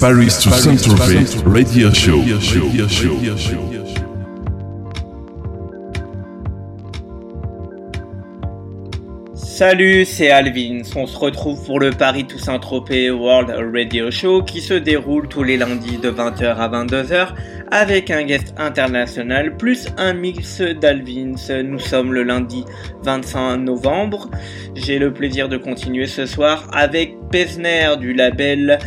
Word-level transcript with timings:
Paris 0.00 0.38
to 0.40 0.52
Saint-Tropez 0.52 1.26
Radio 1.44 1.92
Show. 1.92 2.22
Salut, 9.34 10.04
c'est 10.04 10.30
Alvin. 10.30 10.82
On 10.94 11.08
se 11.08 11.18
retrouve 11.18 11.64
pour 11.64 11.80
le 11.80 11.90
Paris 11.90 12.24
Toussaint 12.28 12.60
Tropez 12.60 13.10
World 13.10 13.52
Radio 13.74 14.12
Show 14.12 14.44
qui 14.44 14.60
se 14.60 14.74
déroule 14.74 15.26
tous 15.26 15.42
les 15.42 15.56
lundis 15.56 15.98
de 15.98 16.12
20h 16.12 16.44
à 16.44 16.68
22h 16.68 17.34
avec 17.72 18.12
un 18.12 18.22
guest 18.22 18.54
international 18.56 19.56
plus 19.56 19.88
un 19.96 20.14
mix 20.14 20.60
d'Alvins. 20.60 21.34
Nous 21.64 21.80
sommes 21.80 22.12
le 22.12 22.22
lundi 22.22 22.64
25 23.02 23.56
novembre. 23.56 24.30
J'ai 24.76 25.00
le 25.00 25.12
plaisir 25.12 25.48
de 25.48 25.56
continuer 25.56 26.06
ce 26.06 26.24
soir 26.24 26.70
avec 26.72 27.16
Pesner 27.32 27.96
du 27.98 28.12
label 28.14 28.78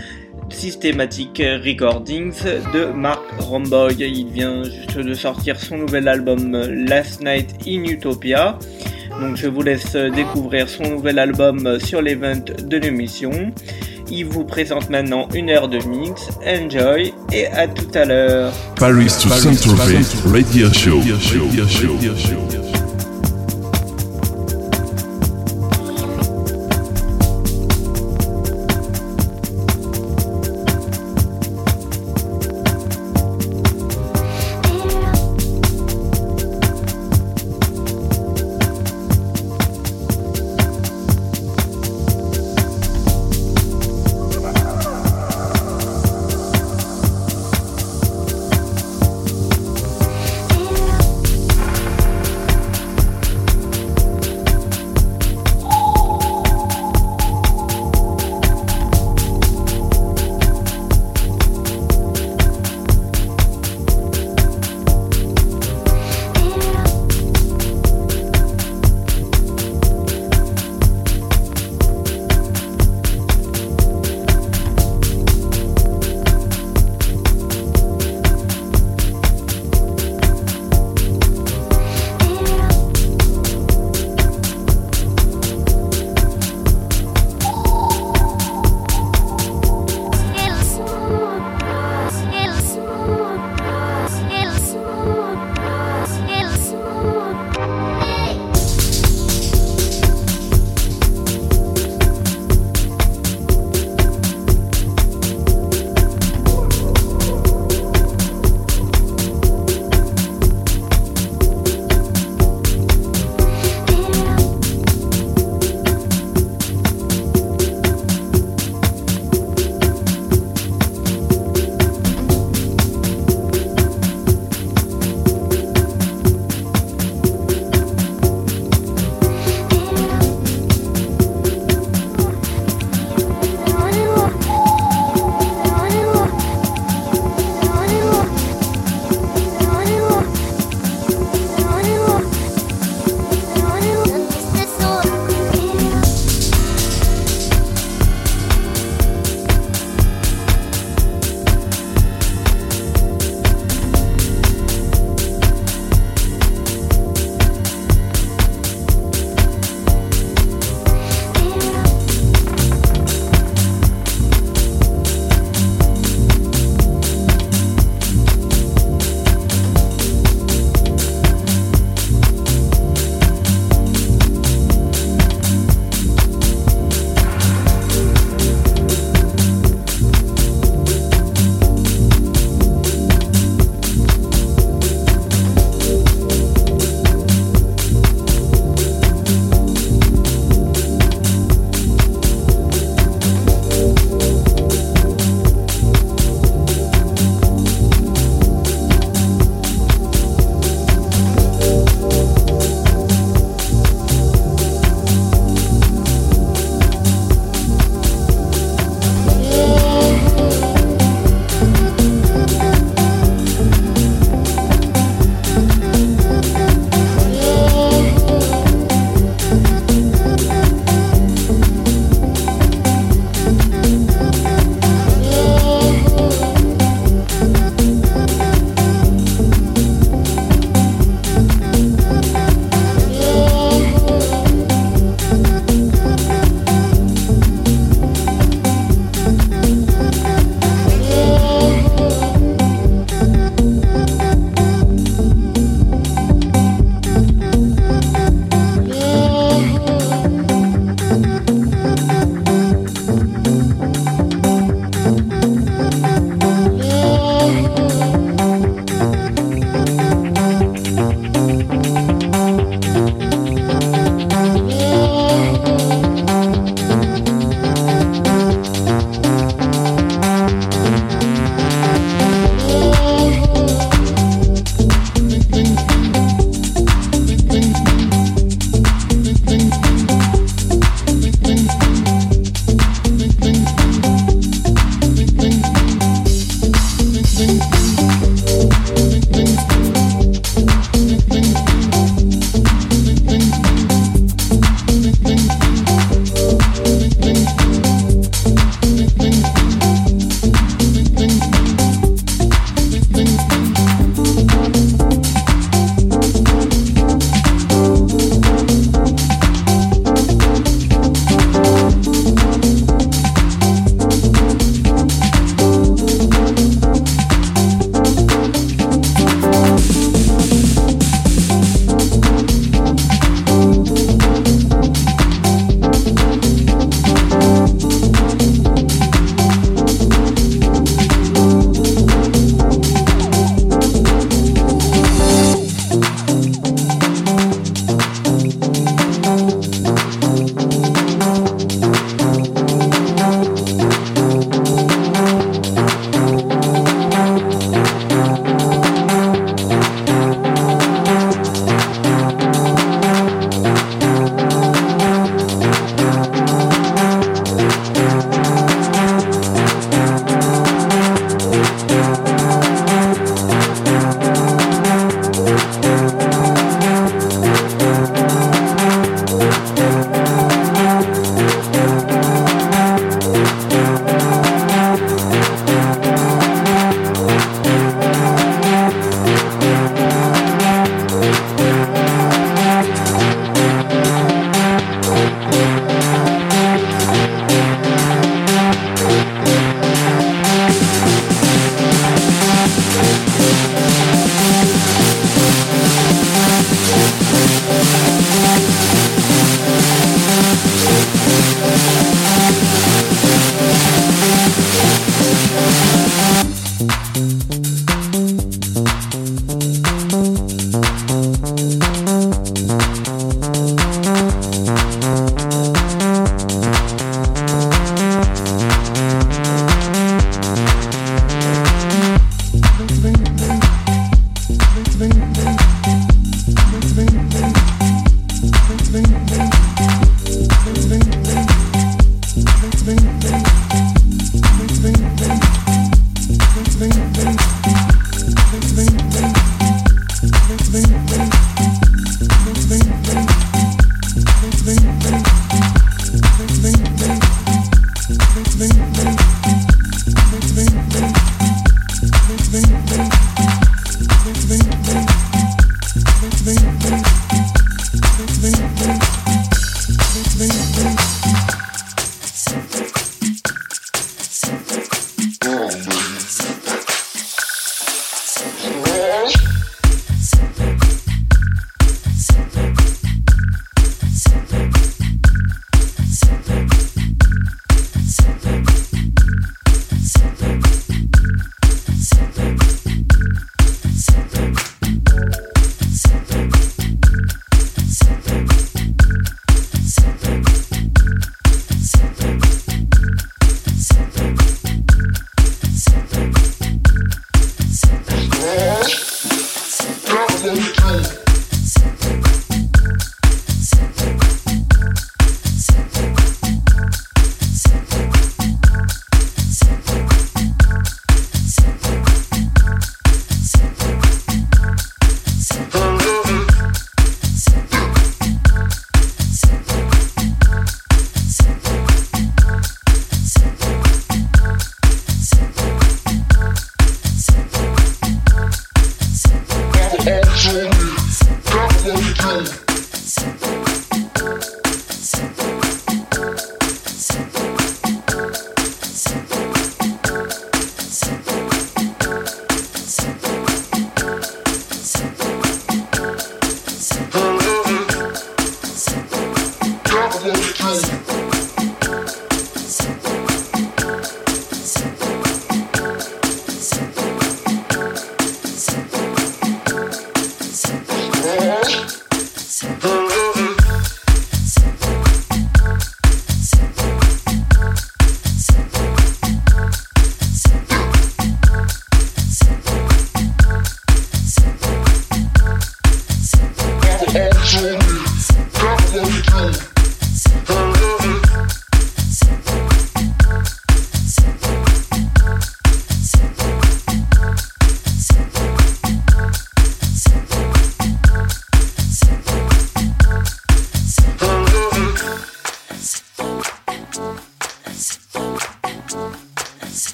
Systematic 0.51 1.41
Recordings 1.63 2.43
de 2.73 2.85
Mark 2.85 3.21
Romboy. 3.39 3.95
Il 3.99 4.27
vient 4.27 4.63
juste 4.63 4.97
de 4.97 5.13
sortir 5.13 5.59
son 5.59 5.77
nouvel 5.77 6.07
album 6.07 6.51
Last 6.87 7.21
Night 7.21 7.55
in 7.67 7.83
Utopia. 7.83 8.57
Donc 9.19 9.35
je 9.35 9.47
vous 9.47 9.61
laisse 9.61 9.95
découvrir 9.95 10.69
son 10.69 10.83
nouvel 10.83 11.19
album 11.19 11.79
sur 11.79 12.01
l'event 12.01 12.43
de 12.63 12.77
l'émission. 12.77 13.31
Il 14.11 14.25
vous 14.25 14.43
présente 14.43 14.89
maintenant 14.89 15.29
une 15.33 15.49
heure 15.49 15.69
de 15.69 15.77
mix. 15.87 16.29
Enjoy 16.45 17.13
et 17.31 17.47
à 17.47 17.67
tout 17.67 17.91
à 17.93 18.05
l'heure. 18.05 18.51
Paris 18.75 19.07
to 19.21 19.29
Saint-Tropez 19.29 20.05
Radio 20.25 20.67
Show. 20.73 20.99
Radio 20.99 21.17
Show. 21.17 21.93
Radio 21.93 22.15
Show. 22.15 22.80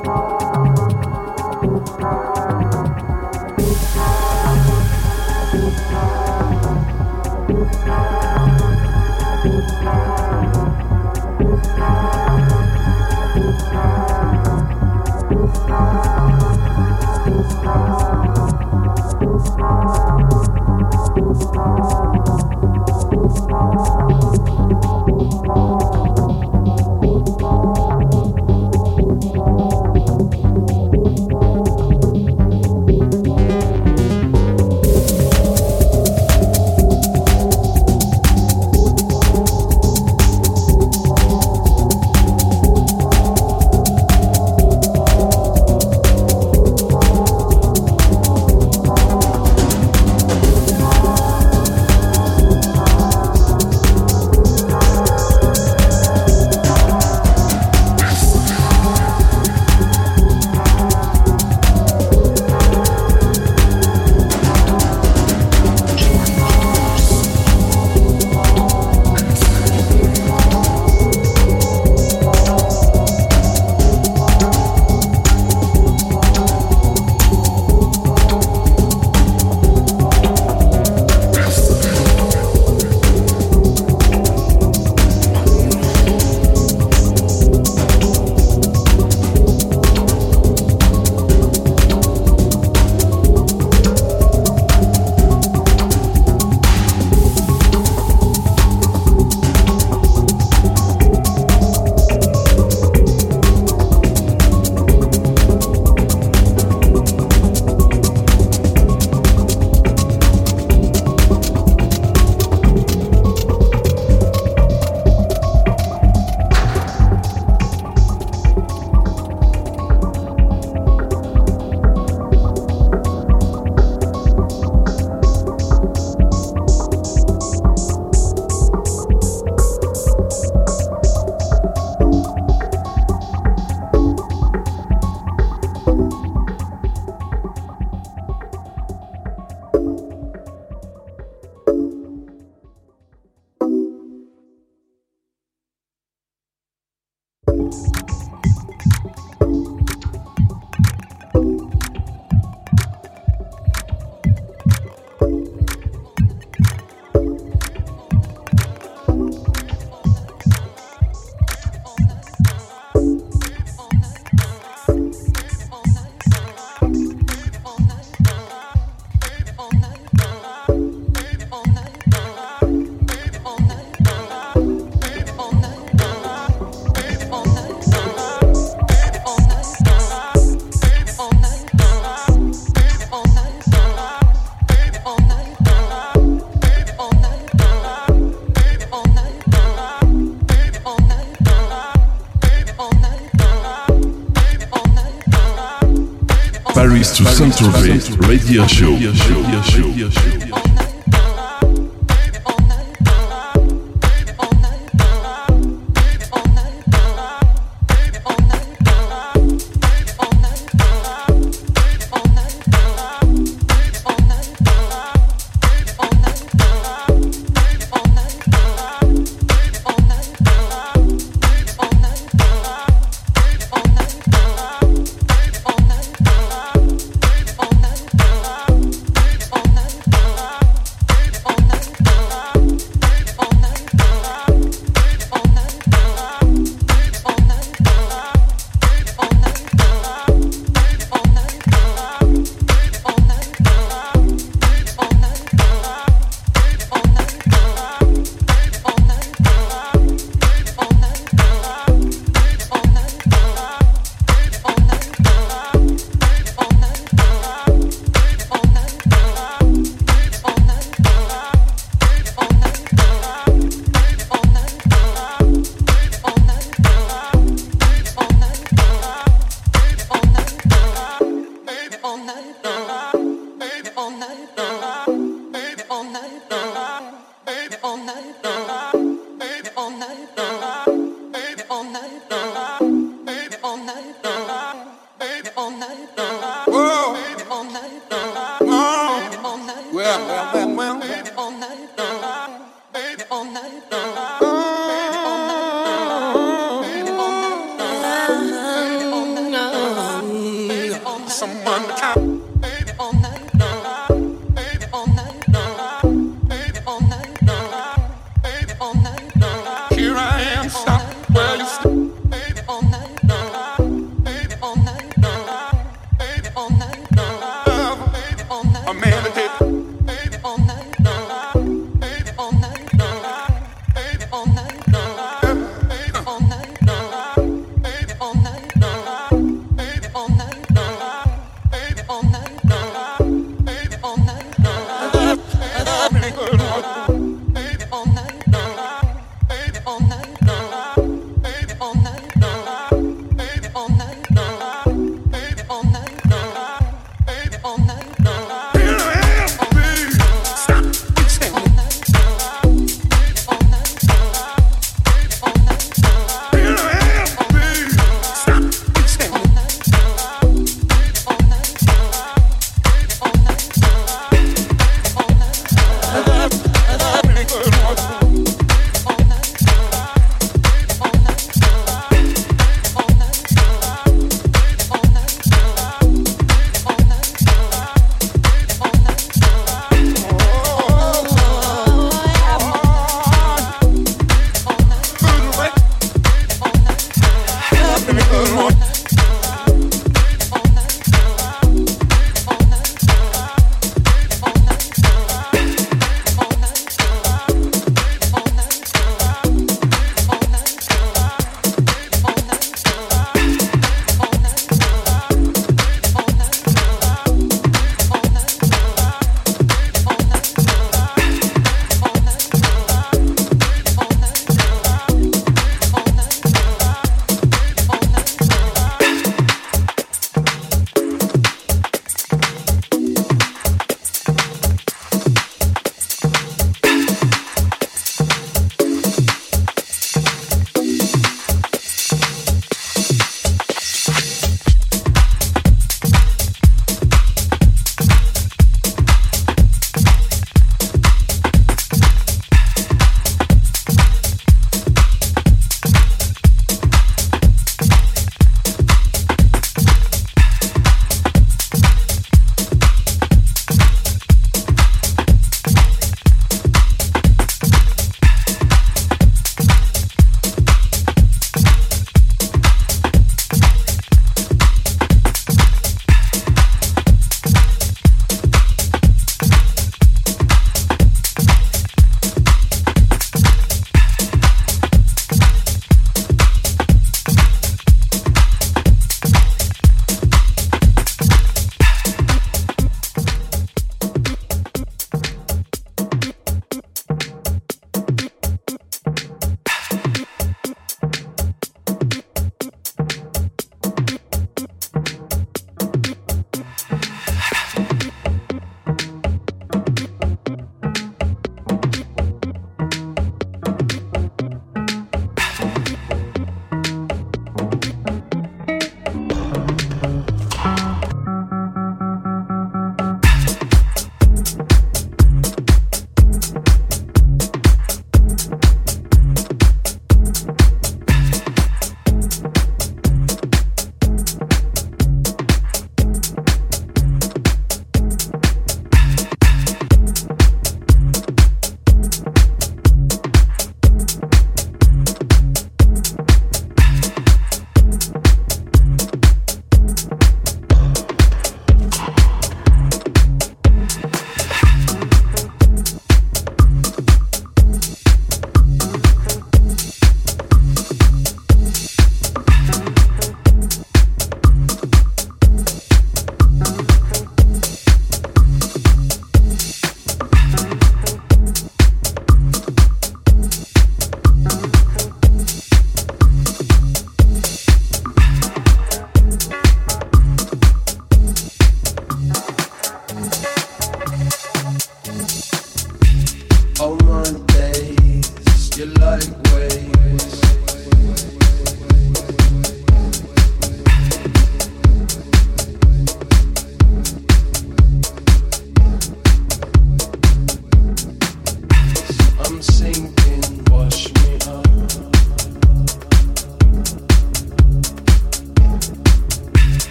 Bye. 0.00 0.21
Radio 198.52 199.11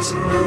Christmas. 0.00 0.39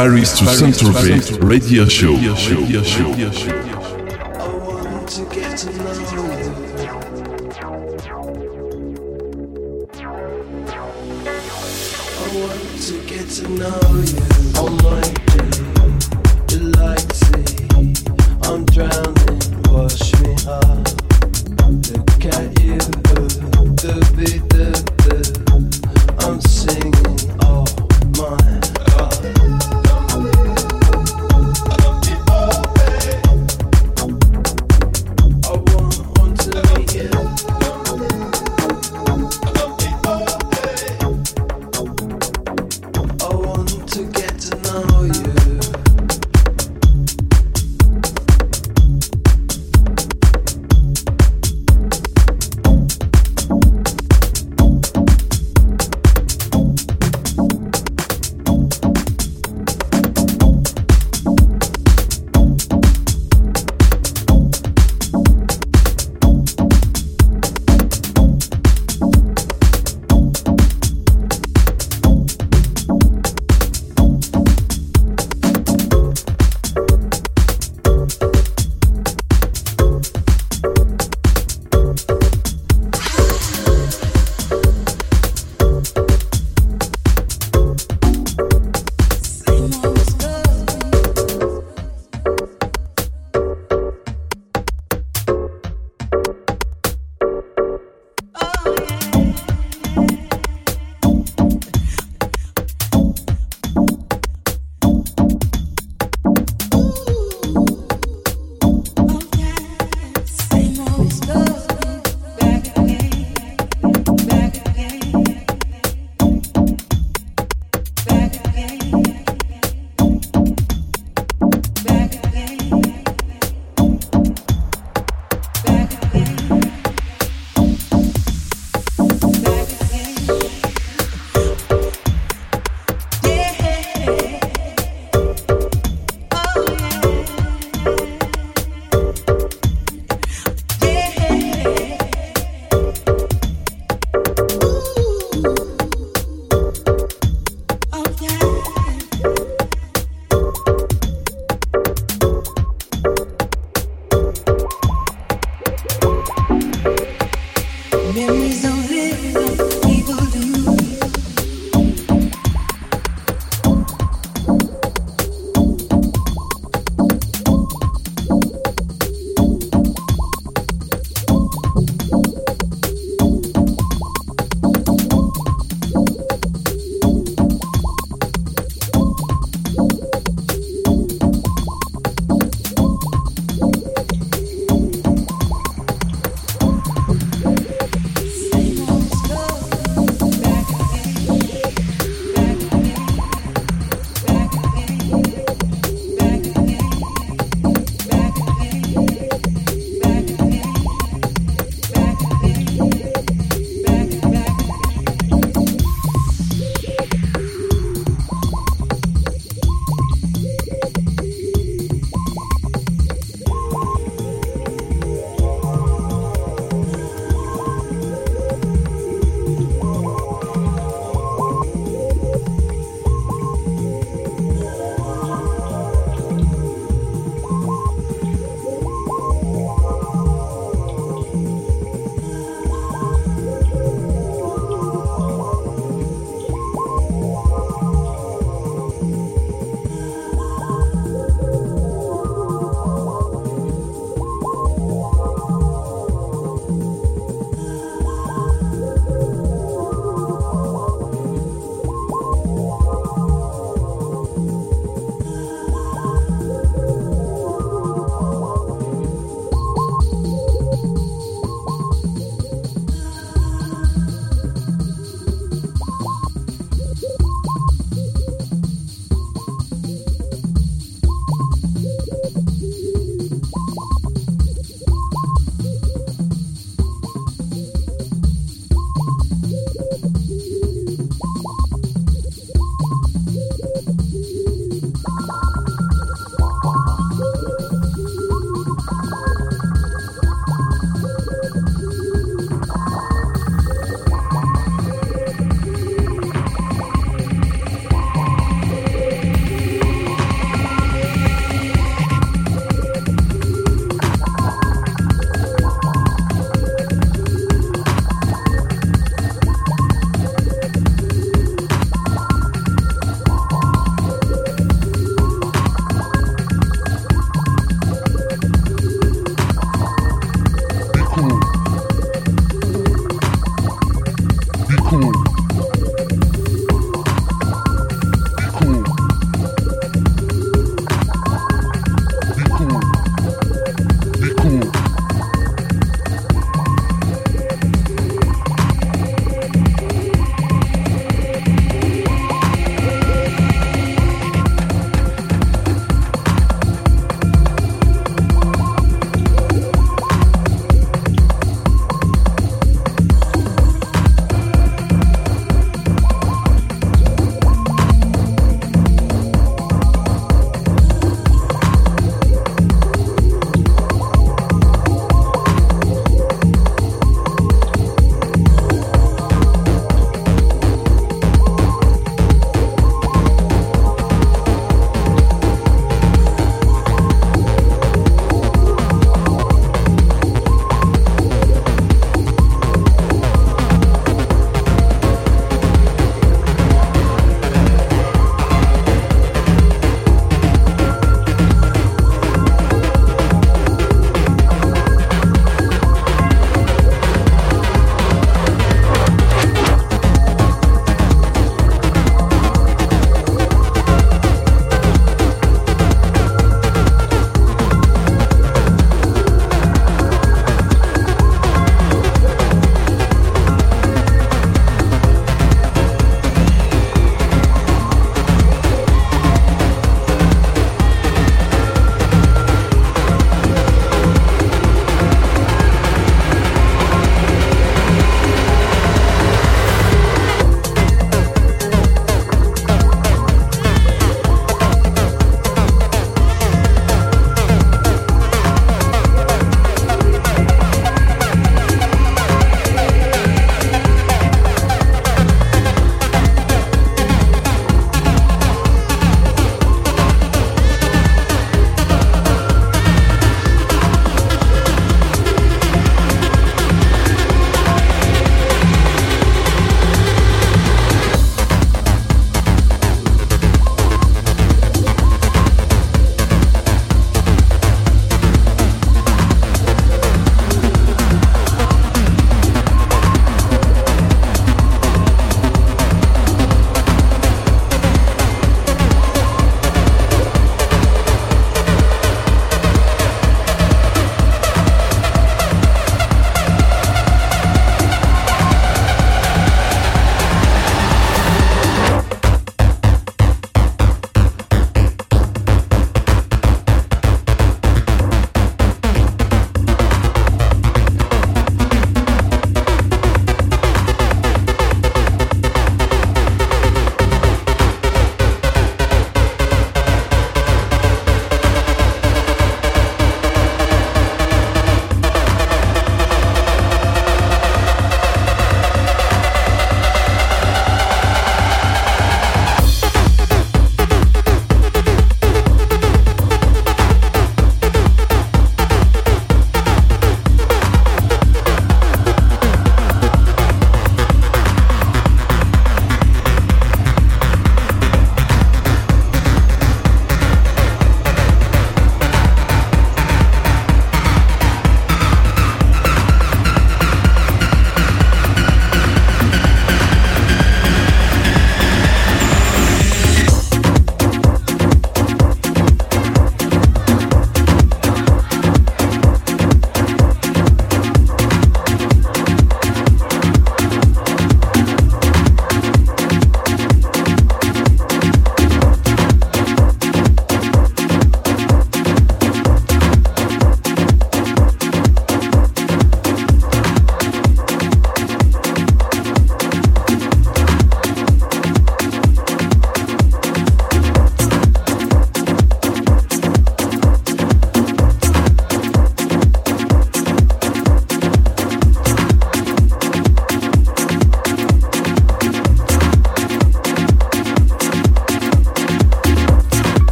Paris 0.00 0.38
to 0.38 0.46
Saint-Tropez 0.46 1.46
radio 1.46 1.84
show. 1.84 2.14
I 2.14 2.32
want 4.88 5.08
to 5.10 5.24
get 13.06 13.28
to 13.28 13.48
know 13.50 13.90
drowning, 18.72 19.40
wash 19.68 20.14
me 20.22 20.32
up. 20.46 20.88
Look 21.90 22.24
at 22.24 22.60
you. 22.62 22.99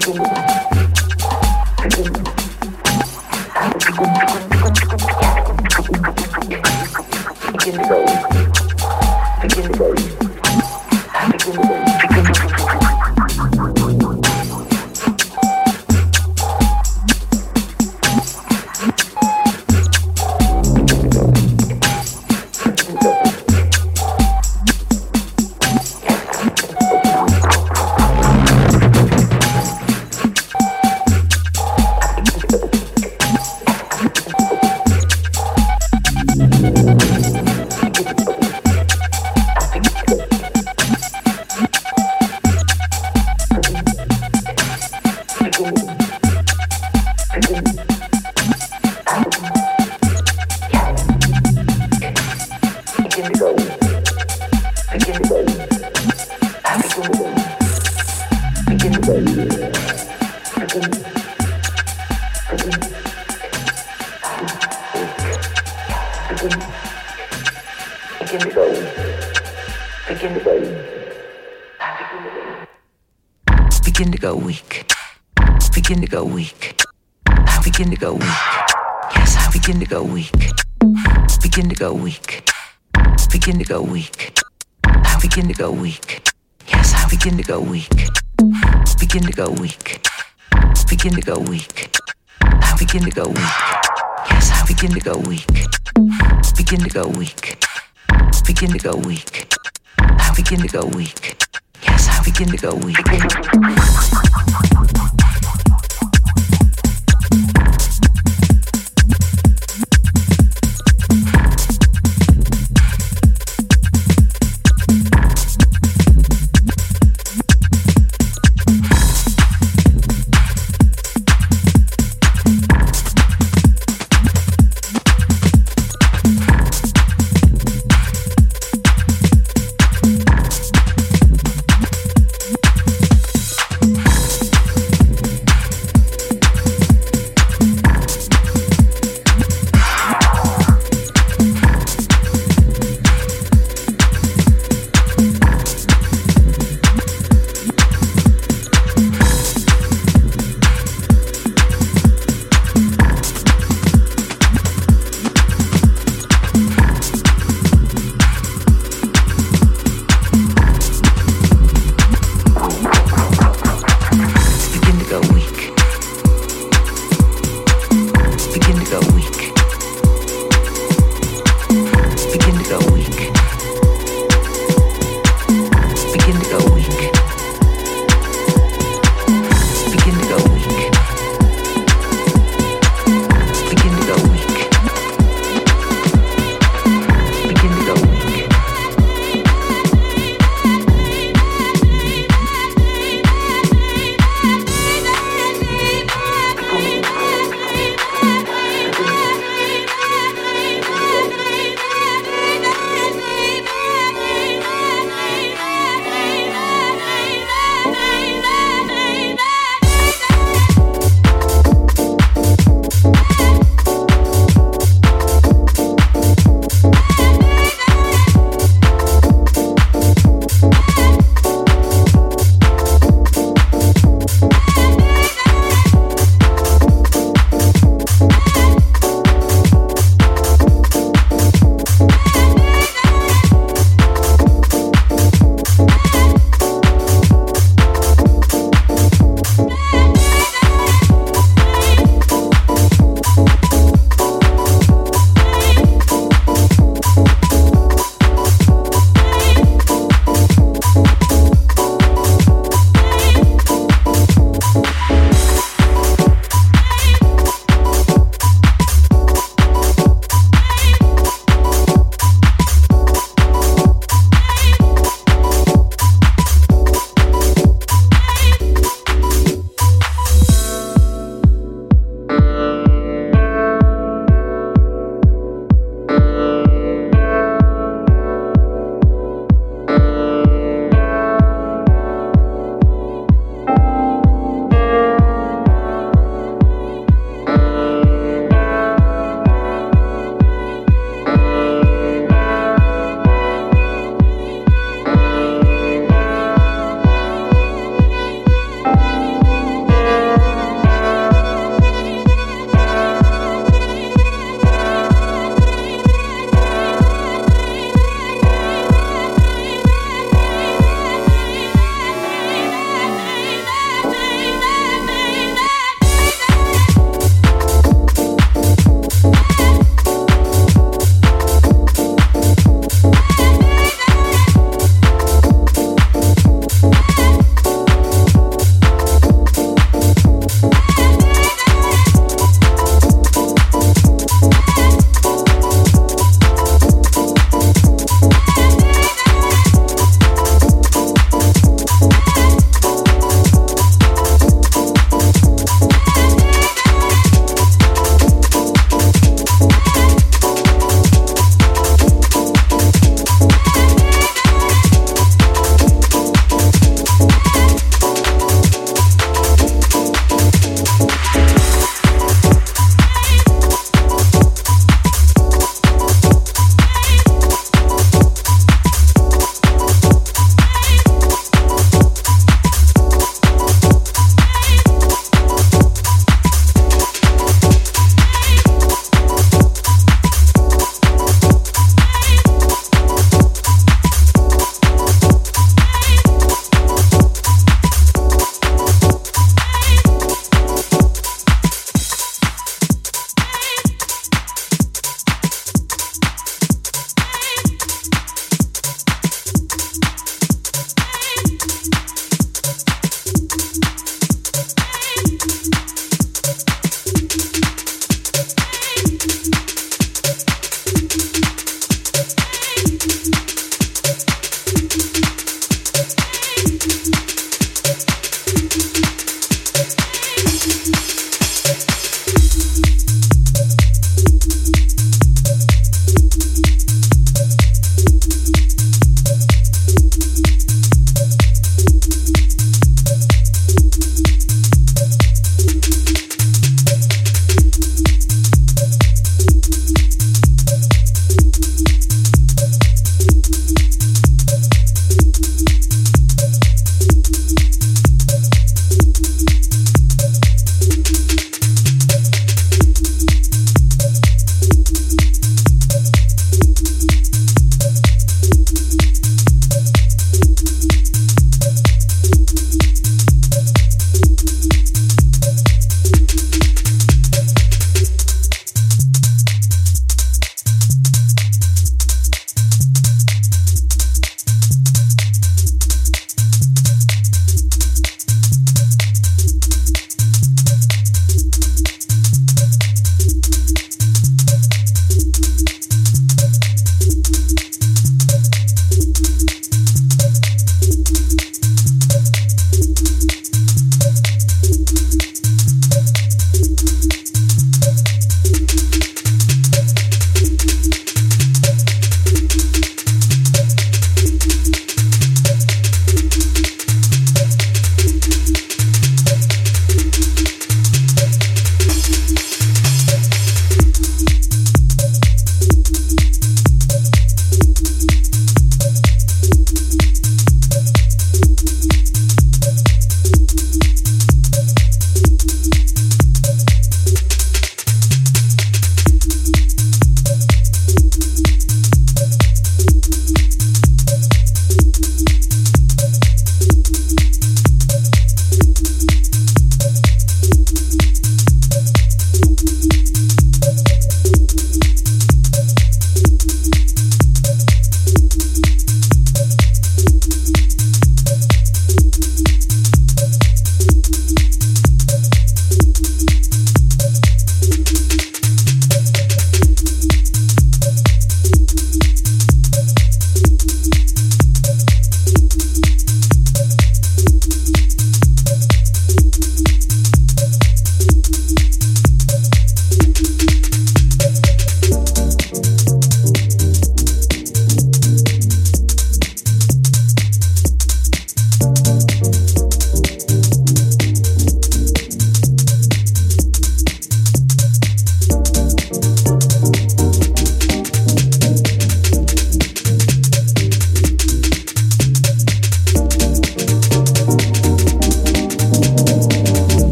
I'm 0.00 0.14
gonna 3.96 4.48
go. 4.52 4.57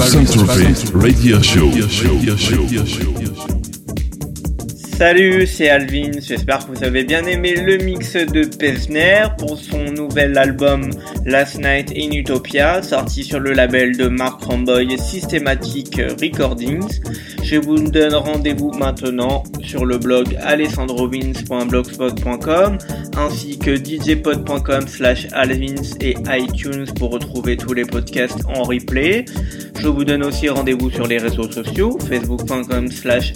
Radio 0.00 1.42
Show. 1.42 1.70
Salut, 4.96 5.46
c'est 5.46 5.68
Alvin. 5.68 6.12
J'espère 6.22 6.60
que 6.60 6.68
vous 6.74 6.82
avez 6.84 7.04
bien 7.04 7.26
aimé 7.26 7.54
le 7.54 7.76
mix 7.84 8.14
de 8.14 8.44
Pesner 8.44 9.24
pour 9.38 9.58
son 9.58 9.92
nouvel 9.92 10.38
album 10.38 10.88
Last 11.26 11.58
Night 11.58 11.92
in 11.94 12.12
Utopia, 12.12 12.82
sorti 12.82 13.24
sur 13.24 13.40
le 13.40 13.52
label 13.52 13.94
de 13.94 14.08
Mark 14.08 14.42
Ramboy 14.42 14.98
Systematic 14.98 16.00
Recordings. 16.20 17.02
Je 17.42 17.56
vous 17.56 17.76
donne 17.76 18.14
rendez-vous 18.14 18.70
maintenant 18.72 19.42
sur 19.62 19.84
le 19.84 19.98
blog 19.98 20.34
alessandrovins.blogspot.com 20.40 22.78
ainsi 23.16 23.58
que 23.58 23.76
djpod.com 23.76 24.86
slash 24.86 25.26
alvins 25.32 25.82
et 26.00 26.14
iTunes 26.28 26.86
pour 26.98 27.10
retrouver 27.10 27.56
tous 27.56 27.74
les 27.74 27.84
podcasts 27.84 28.44
en 28.54 28.62
replay. 28.62 29.24
Je 29.80 29.88
vous 29.88 30.04
donne 30.04 30.22
aussi 30.24 30.48
rendez-vous 30.50 30.90
sur 30.90 31.06
les 31.06 31.16
réseaux 31.16 31.50
sociaux, 31.50 31.98
facebook.com 32.06 32.88
slash 32.90 33.32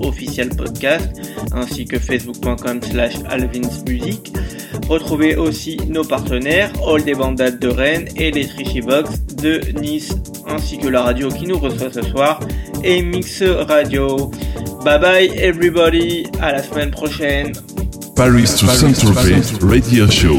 official 0.00 0.48
podcast 0.48 1.10
ainsi 1.52 1.84
que 1.84 1.98
facebook.com 1.98 2.80
slash 2.82 3.14
alvinsmusic. 3.28 4.32
Retrouvez 4.88 5.36
aussi 5.36 5.76
nos 5.88 6.04
partenaires, 6.04 6.72
All 6.88 7.04
des 7.04 7.14
Bandades 7.14 7.58
de 7.58 7.68
Rennes 7.68 8.08
et 8.16 8.30
les 8.30 8.46
Trichy 8.46 8.80
Box 8.80 9.10
de 9.36 9.60
Nice 9.78 10.14
ainsi 10.48 10.78
que 10.78 10.88
la 10.88 11.02
radio 11.02 11.28
qui 11.28 11.46
nous 11.46 11.58
reçoit 11.58 11.92
ce 11.92 12.02
soir 12.02 12.40
et 12.82 13.02
Mix 13.02 13.42
Radio. 13.42 14.30
Bye 14.84 15.00
bye 15.00 15.30
everybody, 15.36 16.24
à 16.40 16.52
la 16.52 16.62
semaine 16.62 16.90
prochaine. 16.90 17.52
Paris 18.16 18.44
to 18.58 18.66
Saint-Tropez 18.66 19.42
Radio 19.60 20.10
Show. 20.10 20.38